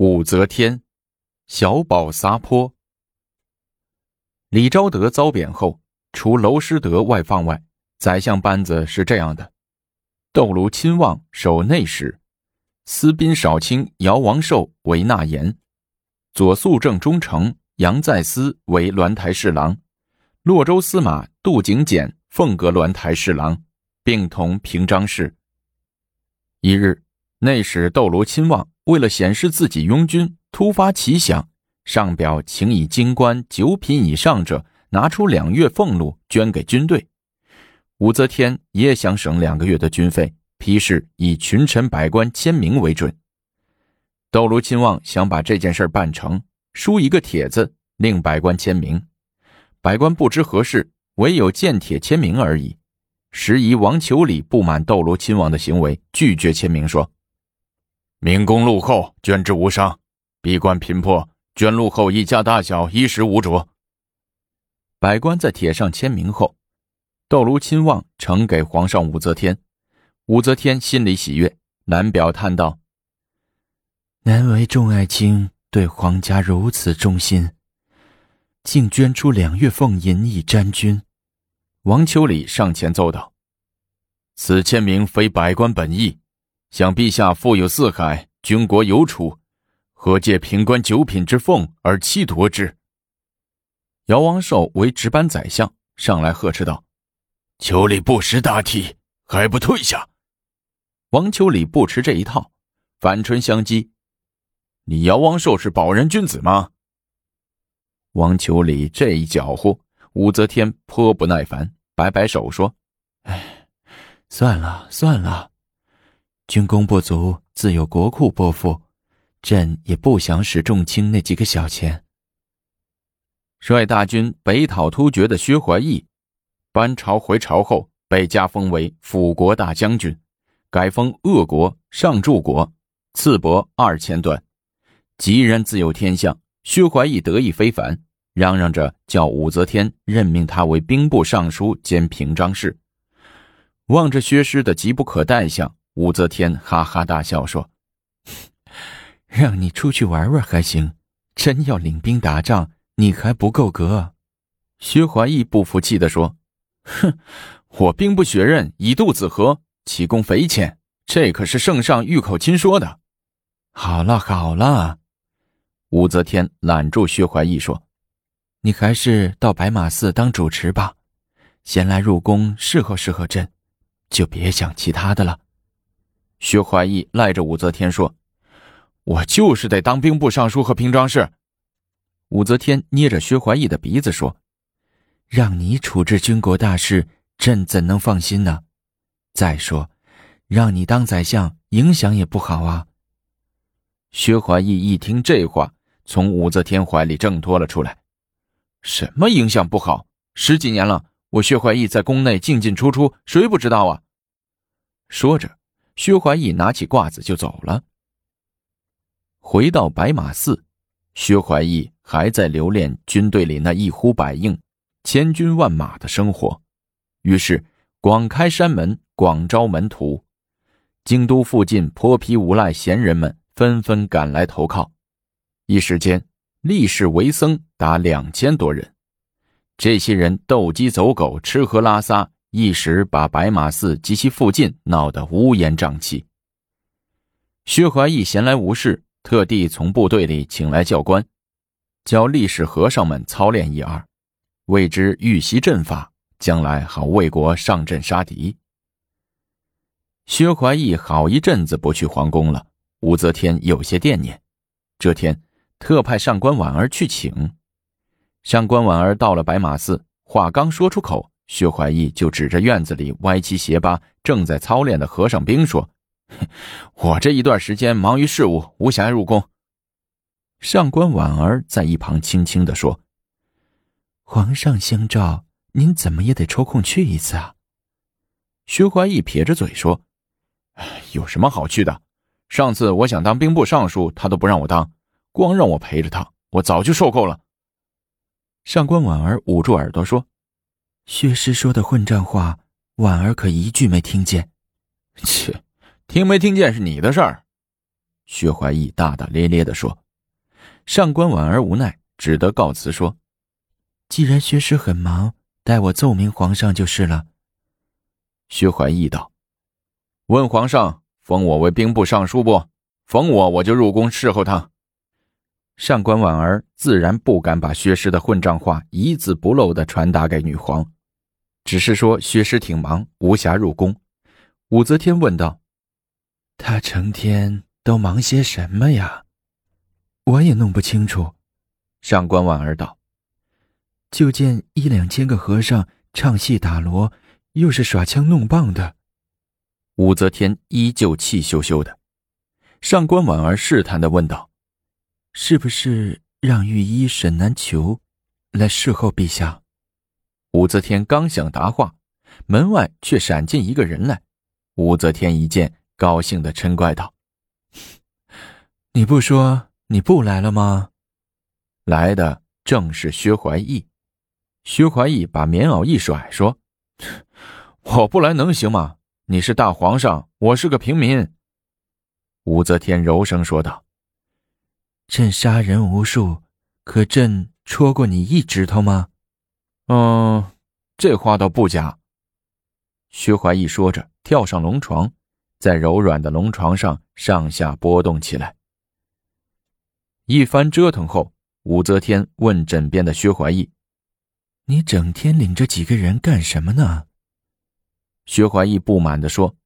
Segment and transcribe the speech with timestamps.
[0.00, 0.82] 武则天，
[1.48, 2.72] 小宝撒泼。
[4.48, 5.80] 李昭德遭贬后，
[6.12, 7.64] 除娄师德外放外，
[7.98, 9.52] 宰相班子是这样的：
[10.32, 12.20] 窦卢亲望守内史，
[12.84, 15.58] 司宾少卿姚王寿为纳言，
[16.32, 19.78] 左肃正中丞杨再思为鸾台侍郎，
[20.44, 23.64] 洛州司马杜景简奉阁鸾台侍郎，
[24.04, 25.34] 并同平章事。
[26.60, 27.02] 一日，
[27.40, 28.68] 内史窦卢亲望。
[28.88, 31.50] 为了显示自己拥军，突发奇想，
[31.84, 37.06] 上表请以京官九品以上者拿出两月俸禄捐给军队。
[37.98, 43.14] 武则天也想省两个月的军费，批示以群臣百官签名为准。
[44.30, 46.40] 窦卢亲王想把这件事办成，
[46.72, 49.02] 书一个帖子，令百官签名。
[49.82, 52.78] 百官不知何事，唯有见帖签名而已。
[53.32, 57.12] 时宜王求礼不满窦卢亲王的行为，拒绝签名，说。
[58.20, 59.96] 明公禄后，捐之无伤；
[60.42, 63.68] 闭关贫破，捐禄后一家大小衣食无着。
[64.98, 66.56] 百官在帖上签名后，
[67.28, 69.58] 窦卢亲望呈给皇上武则天。
[70.26, 72.80] 武则天心里喜悦，难表叹道
[74.24, 77.52] ：“难为众爱卿对皇家如此忠心，
[78.64, 81.00] 竟捐出两月俸银以沾君。”
[81.82, 83.32] 王秋礼上前奏道
[84.34, 86.18] ：“此签名非百官本意。”
[86.70, 89.38] 想陛下富有四海，军国有储，
[89.94, 92.76] 何借平官九品之俸而欺夺之？
[94.06, 96.84] 姚王寿为值班宰相，上来呵斥道
[97.58, 100.08] ：“秋礼不识大体，还不退下！”
[101.10, 102.52] 王秋礼不吃这一套，
[103.00, 103.88] 反唇相讥
[104.84, 106.70] ：“你姚王寿是保人君子吗？”
[108.12, 109.78] 王秋礼这一搅和，
[110.12, 112.74] 武则天颇不耐烦，摆摆手说
[113.24, 113.68] ：“哎，
[114.28, 115.50] 算了算了。”
[116.48, 118.80] 军功不足，自有国库拨付。
[119.42, 122.04] 朕也不想使重卿那几个小钱。
[123.60, 126.06] 率大军北讨突厥的薛怀义，
[126.72, 130.18] 班朝回朝后，被加封为辅国大将军，
[130.70, 132.72] 改封鄂国上柱国，
[133.12, 134.42] 赐帛二千段。
[135.18, 142.78] 吉人自有天相，薛怀义得意非凡，嚷嚷着叫武则天任命他为兵部尚书兼平章事。
[143.88, 145.74] 望着薛师的急不可待相。
[145.98, 147.68] 武则天哈哈大笑说
[149.26, 150.92] ：“让你出去玩玩还行，
[151.34, 154.14] 真要领兵打仗，你还不够格。”
[154.78, 156.36] 薛怀义不服气的说
[156.86, 157.18] ：“哼，
[157.66, 160.78] 我兵不血刃，以肚子和，岂供肥浅？
[161.04, 163.00] 这可是圣上御口亲说的。”
[163.74, 164.98] 好了好了，
[165.88, 167.82] 武则天揽住薛怀义说
[168.62, 170.94] ：“你还是到白马寺当主持吧，
[171.64, 173.50] 闲来入宫侍候侍候朕，
[174.08, 175.40] 就别想其他的了。”
[176.40, 178.14] 薛怀义赖着武则天说
[179.04, 181.32] ：“我就是得当兵部尚书和平章事。”
[182.30, 184.36] 武则天捏着薛怀义的鼻子说
[185.26, 188.60] ：“让你处置军国大事，朕怎能放心呢？
[189.32, 189.90] 再说，
[190.46, 192.86] 让你当宰相，影响也不好啊。”
[194.12, 197.98] 薛怀义一听这话，从武则天怀里挣脱了出来
[198.82, 200.06] ：“什么影响不好？
[200.34, 204.02] 十几年了，我薛怀义在宫内进进出出，谁不知道啊？”
[205.10, 205.57] 说着。
[205.98, 207.82] 薛怀义拿起褂子就走了。
[209.40, 210.64] 回到白马寺，
[211.16, 214.56] 薛怀义还在留恋军队里那一呼百应、
[215.02, 216.62] 千军万马的生活，
[217.22, 217.64] 于是
[218.00, 220.24] 广开山门，广招门徒。
[221.04, 224.92] 京都附近泼皮无赖闲人们纷纷赶来投靠，
[225.66, 226.24] 一时间
[226.60, 228.94] 立士为僧达两千多人。
[229.76, 232.30] 这些人斗鸡走狗，吃喝拉撒。
[232.58, 236.26] 一时把白马寺及其附近闹得乌烟瘴气。
[237.66, 241.24] 薛怀义闲来无事，特地从部队里请来教官，
[242.04, 244.04] 教历史和尚们操练一二，
[244.64, 246.10] 为之预习阵法，
[246.40, 248.56] 将来好为国上阵杀敌。
[250.26, 252.66] 薛怀义好一阵子不去皇宫了，
[253.02, 254.42] 武则天有些惦念。
[254.98, 255.40] 这天，
[255.78, 257.52] 特派上官婉儿去请。
[258.42, 261.30] 上官婉儿到了白马寺，话刚说出口。
[261.48, 265.90] 薛怀义就指着院子里歪七斜八、正在操练的和尚兵说
[266.94, 269.48] ：“我这一段时间忙于事务，无暇入宫。”
[270.60, 273.00] 上官婉儿在一旁轻轻的说
[274.24, 277.54] ：“皇上相召，您怎么也得抽空去一次啊。”
[278.66, 280.02] 薛怀义撇着嘴说
[281.12, 282.02] ：“有什么好去的？
[282.50, 284.92] 上次我想当兵部尚书，他都不让我当，
[285.32, 287.40] 光让我陪着他，我早就受够了。”
[288.64, 290.26] 上官婉儿捂住耳朵说。
[291.08, 292.58] 薛师说的混账话，
[292.96, 294.50] 婉儿可一句没听见。
[295.16, 295.64] 切，
[296.06, 297.44] 听没听见是你的事儿。
[298.26, 300.04] 薛怀义大大咧咧地说。
[300.84, 303.16] 上官婉儿无奈，只得告辞说
[304.10, 305.32] ：“既然薛师很忙，
[305.64, 307.24] 代我奏明皇上就是了。”
[308.50, 309.32] 薛怀义道
[310.28, 312.68] ：“问皇上，封我为兵部尚书不？
[313.06, 314.70] 封我，我就入宫侍候他。”
[315.78, 320.92] 上官婉儿自然不敢把薛师的混账话一字不漏的传达给女皇，
[321.68, 323.94] 只是说薛师挺忙，无暇入宫。
[324.70, 325.60] 武则天问道
[326.56, 329.26] ：“他成天都忙些什么呀？”
[330.24, 331.34] 我也弄不清楚，
[332.00, 332.96] 上官婉儿道
[334.10, 337.12] ：“就见一两千个和尚唱戏打锣，
[337.52, 338.96] 又是耍枪弄棒的。”
[339.96, 341.98] 武则天依旧气羞羞的。
[342.80, 344.48] 上官婉儿试探的问道
[345.34, 348.00] ：“是不是让御医沈南求
[348.52, 349.60] 来侍候陛下？”
[350.52, 351.94] 武则天刚想答话，
[352.46, 354.22] 门外却闪进一个人来。
[354.74, 357.14] 武则天一见，高兴的嗔怪道
[358.94, 360.90] ：“你不说？”你不来了吗？
[361.86, 363.86] 来的正是薛怀义。
[364.64, 366.58] 薛怀义把棉袄一甩，说
[367.80, 368.96] ：“我不来能行吗？
[369.24, 371.26] 你是大皇上，我是个平民。”
[372.44, 373.86] 武则天柔声说道
[375.08, 376.42] ：“朕杀人无数，
[376.84, 379.08] 可朕戳过你一指头吗？”
[379.88, 380.44] 嗯，
[380.98, 381.98] 这话倒不假。
[383.08, 385.10] 薛怀义说着，跳上龙床，
[385.58, 388.54] 在柔软的龙床上上下波动起来。
[390.26, 391.32] 一番折腾后，
[391.62, 393.70] 武则天问枕边的薛怀义
[394.66, 397.06] ：“你整天领着几个人干什么呢？”
[398.26, 399.56] 薛怀义不满地说：“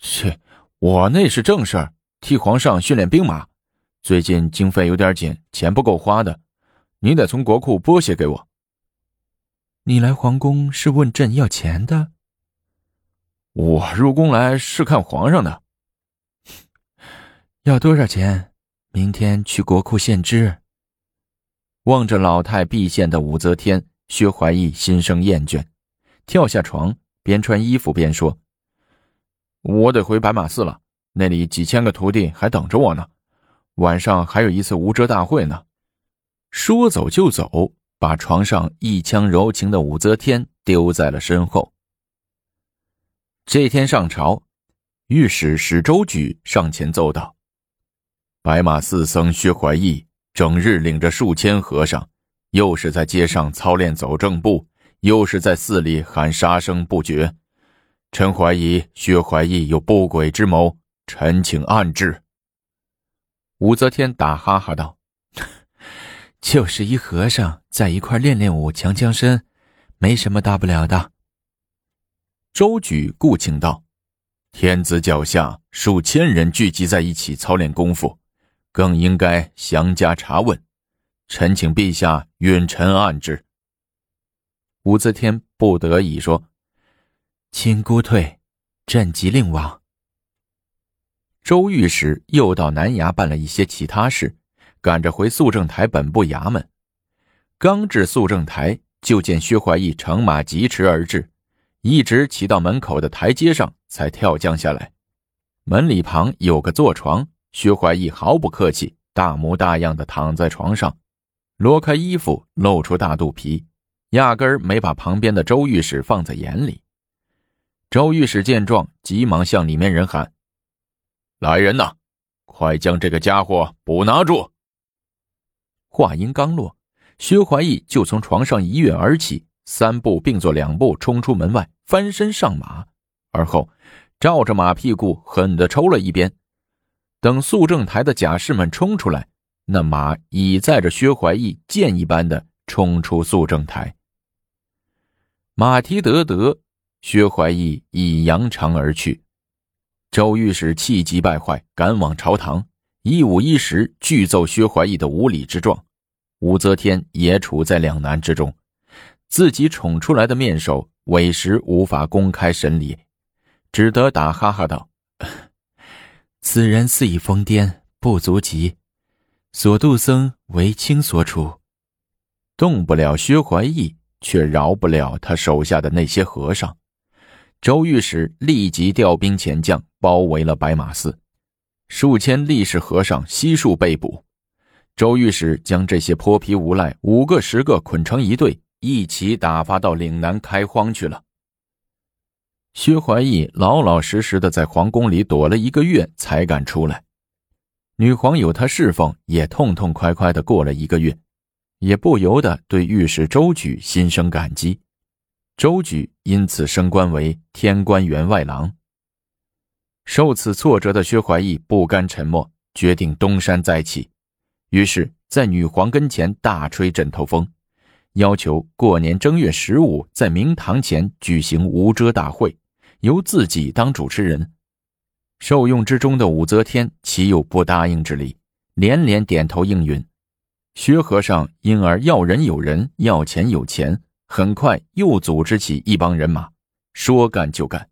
[0.00, 0.40] 切，
[0.80, 3.46] 我那是正事儿，替皇上训练兵马。
[4.02, 6.40] 最近经费有点紧，钱不够花的，
[6.98, 8.48] 你得从国库拨些给我。”
[9.86, 12.12] 你来皇宫是问朕要钱的？
[13.52, 15.62] 我入宫来是看皇上的。
[17.64, 18.50] 要多少钱？
[18.92, 20.62] 明天去国库献支。
[21.82, 25.62] 望着老态毕现的武则天，薛怀义心生厌倦，
[26.24, 28.38] 跳下床，边穿衣服边说
[29.60, 30.80] ：“我得回白马寺了，
[31.12, 33.06] 那里几千个徒弟还等着我呢。
[33.74, 35.66] 晚上还有一次无遮大会呢。”
[36.50, 41.72] 说走就走，把床上一腔柔情的武则天丢在了身后。
[43.46, 44.42] 这天上朝，
[45.08, 47.36] 御史史周举上前奏道。
[48.42, 52.08] 白马寺僧薛怀义整日领着数千和尚，
[52.50, 54.66] 又是在街上操练走正步，
[55.00, 57.34] 又是在寺里喊杀声不绝。
[58.12, 60.76] 臣怀疑薛怀义有不轨之谋，
[61.06, 62.22] 臣请暗治。
[63.58, 64.93] 武则天打哈哈道
[66.44, 69.46] ：“就是一和尚在一块练练武，强强身，
[69.96, 71.10] 没什么大不了的。”
[72.52, 73.82] 周举顾请道
[74.52, 78.20] ：“天子脚下数千人聚集在一起操练功夫。”
[78.70, 80.62] 更应该详加查问，
[81.28, 83.46] 臣请陛下允臣按之。
[84.82, 86.44] 武则天不得已说
[87.52, 88.40] ：“请姑退，
[88.84, 89.80] 朕即令往。”
[91.42, 94.36] 周御史又到南衙办了一些其他事，
[94.84, 96.68] 赶着回肃政台本部衙门。
[97.56, 101.30] 刚至肃政台，就见薛怀义乘马疾驰而至，
[101.80, 104.92] 一直骑到门口的台阶上，才跳降下来。
[105.64, 107.26] 门里旁有个坐床。
[107.52, 110.98] 薛怀义毫不客气，大模大样的躺在床上，
[111.56, 113.64] 挪开衣服，露出大肚皮，
[114.10, 116.82] 压根儿没把旁边的周御史放在眼里。
[117.88, 120.32] 周御史见状，急忙向里面人喊
[121.40, 121.94] ：“来人呐，
[122.44, 124.50] 快将这个家伙捕拿住！”
[125.96, 126.76] 话音刚落，
[127.20, 132.84] 薛怀义就从床上一跃而起，三步并作两步冲出门外，翻身上马，
[133.30, 133.70] 而后
[134.18, 136.32] 照着马屁股狠地抽了一鞭。
[137.20, 139.28] 等肃政台的甲士们冲出来，
[139.66, 143.94] 那马已载着薛怀义箭一般的冲出肃政台。
[145.54, 146.58] 马蹄得得，
[147.02, 149.22] 薛怀义已扬长而去。
[150.10, 152.66] 周御史气急败坏，赶往朝堂，
[153.06, 155.84] 一五一十具奏薛怀义的无礼之状。
[156.38, 158.54] 武则天也处在两难之中，
[159.28, 162.96] 自己宠出来的面首委实无法公开审理，
[163.70, 164.88] 只得打哈哈道。
[166.40, 167.70] 此人似已疯癫，
[168.00, 168.76] 不足及。
[169.52, 171.60] 所度僧为卿所处，
[172.56, 176.74] 动不了薛怀义，却饶不了他手下的那些和尚。
[177.60, 181.18] 周御史立即调兵遣将，包围了白马寺，
[181.88, 184.24] 数千力士和尚悉数被捕。
[184.96, 191.22] 周御史将这些泼皮无赖五个十个捆成一队，一起打发到岭南开荒去了。
[192.74, 197.02] 薛怀义老老实实的在皇宫里躲了一个月，才敢出来。
[197.96, 201.16] 女皇有他侍奉，也痛痛快快的过了一个月，
[201.78, 204.80] 也不由得对御史周举心生感激。
[205.56, 208.72] 周举因此升官为天官员外郎。
[210.04, 214.08] 受此挫折的薛怀义不甘沉默，决定东山再起，
[214.70, 217.48] 于是，在女皇跟前大吹枕头风，
[218.14, 222.56] 要求过年正月十五在明堂前举行无遮大会，
[223.00, 224.52] 由自己当主持人。
[225.40, 228.36] 受用之中的武则天岂有不答应之理，
[228.74, 230.04] 连连点头应允。
[230.74, 234.00] 薛和尚因而要人有人，要钱有钱。
[234.26, 236.48] 很快又组织起一帮人马，
[236.92, 237.88] 说干就干。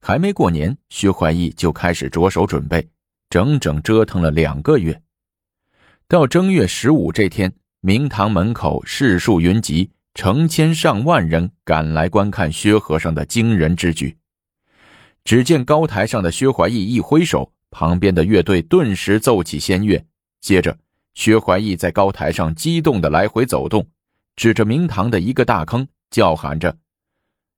[0.00, 2.88] 还没过年，薛怀义就开始着手准备，
[3.28, 5.02] 整整折腾了两个月。
[6.06, 14.16] 到正月十五这天，明堂门口士数云集，成千上万人赶来观看薛和尚的惊人之举。
[15.24, 20.02] 只见高台上的薛怀义一挥手，旁边的乐队顿时奏起仙乐。
[20.40, 20.78] 接着，
[21.12, 23.86] 薛怀义在高台上激动的来回走动。
[24.36, 26.78] 指着明堂的一个大坑，叫喊着：“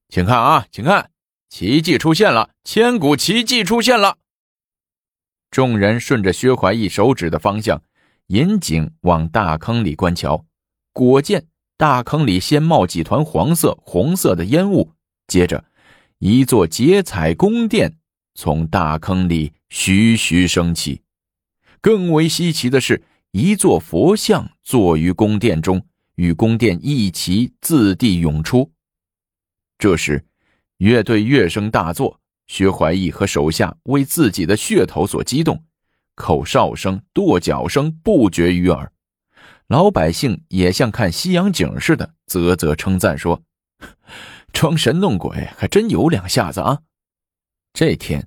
[0.09, 1.11] 请看啊，请看，
[1.51, 2.51] 奇迹出现了！
[2.63, 4.19] 千古奇迹出现了！”
[5.51, 7.83] 众人顺着薛怀义手指的方向，
[8.29, 10.47] 引颈往大坑里观瞧。
[10.93, 14.93] 果见大坑里先冒几团黄色、红色的烟雾，
[15.27, 15.65] 接着
[16.19, 17.97] 一座结彩宫殿
[18.35, 21.03] 从大坑里徐徐升起。
[21.81, 23.03] 更为稀奇的是，
[23.33, 25.85] 一座佛像坐于宫殿中。
[26.17, 28.71] 与宫殿一齐自地涌出。
[29.79, 30.23] 这时，
[30.81, 35.63] 乐队乐声大作，薛怀义和手下为自己的噱头所激动，
[36.15, 38.91] 口哨声、跺脚声不绝于耳。
[39.67, 43.43] 老百姓也像看西洋景似的，啧啧称赞说
[44.55, 46.81] ：“装神弄鬼还真有两下子啊！”
[47.75, 48.27] 这天，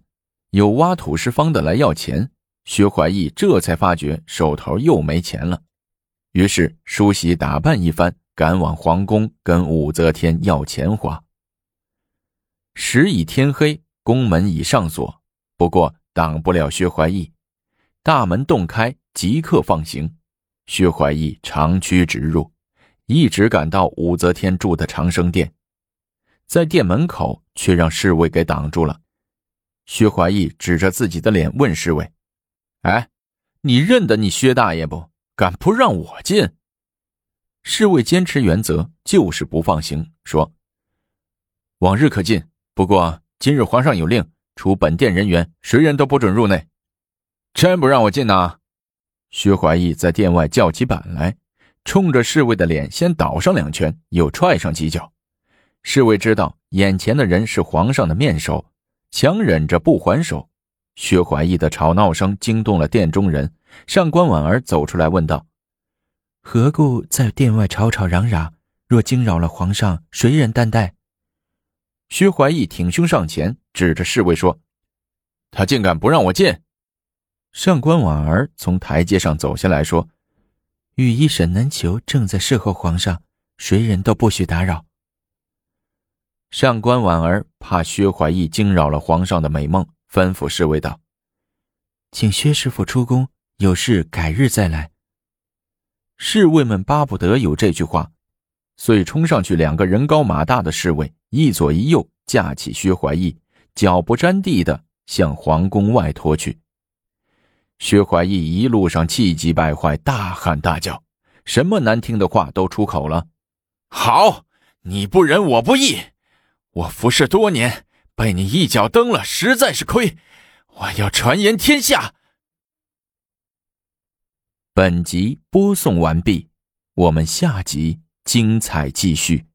[0.51, 2.29] 有挖土石方的来要钱，
[2.65, 5.63] 薛怀义这才发觉手头又没钱了。
[6.33, 11.23] 于是梳洗打扮一番，赶往皇宫跟武则天要钱花。
[12.75, 15.21] 时已天黑，宫门已上锁，
[15.57, 17.31] 不过挡不了薛怀义。
[18.01, 20.17] 大门洞开，即刻放行。
[20.65, 22.51] 薛怀义长驱直入，
[23.05, 25.53] 一直赶到武则天住的长生殿，
[26.47, 29.01] 在殿门口却让侍卫给挡住了。
[29.85, 32.11] 薛怀义指着自己的脸问侍卫
[32.83, 33.09] ：“哎，
[33.61, 36.47] 你认得你薛大爷不？”敢不让我进？
[37.63, 40.13] 侍卫坚持原则，就是不放行。
[40.23, 40.53] 说
[41.79, 42.43] ：“往日可进，
[42.75, 44.25] 不过今日皇上有令，
[44.55, 46.67] 除本殿人员，谁人都不准入内。”
[47.53, 48.55] 真不让我进呐！
[49.29, 51.37] 薛怀义在殿外叫起板来，
[51.85, 55.11] 冲着侍卫的脸先倒上两拳，又踹上几脚。
[55.83, 58.65] 侍卫知道眼前的人是皇上的面首，
[59.11, 60.49] 强忍着不还手。
[60.95, 63.53] 薛怀义的吵闹声惊动了殿中人。
[63.85, 65.45] 上官婉儿走出来问道
[66.41, 68.53] ：“何故在殿外吵吵嚷嚷？
[68.87, 70.93] 若惊扰了皇上，谁人担待？”
[72.13, 74.59] 薛怀义挺胸上前，指着侍卫说
[75.49, 76.61] ：“他竟敢不让我进！”
[77.51, 80.07] 上官婉儿从台阶上走下来说
[80.93, 83.23] ：“御医沈南求正在侍候皇上，
[83.57, 84.85] 谁人都不许打扰。”
[86.51, 91.01] 上官婉儿怕薛怀义惊扰了皇上的美梦，吩咐侍卫道
[92.13, 93.27] ：“请薛师傅出宫。”
[93.57, 94.91] 有事改日再来。
[96.17, 98.11] 侍卫们巴不得有这句话，
[98.77, 103.37] 遂冲上去，两个人高马大的侍卫一左一右架起薛怀义，
[103.75, 106.59] 脚不沾地的向皇宫外拖去。
[107.79, 111.03] 薛怀义一路上气急败坏，大喊大叫，
[111.45, 113.27] 什么难听的话都出口了。
[113.89, 114.45] 好，
[114.81, 115.99] 你不仁我不义，
[116.71, 120.17] 我服侍多年，被你一脚蹬了，实在是亏，
[120.67, 122.15] 我要传言天下。
[124.73, 126.49] 本集播送完毕，
[126.95, 129.45] 我们下集精彩继续。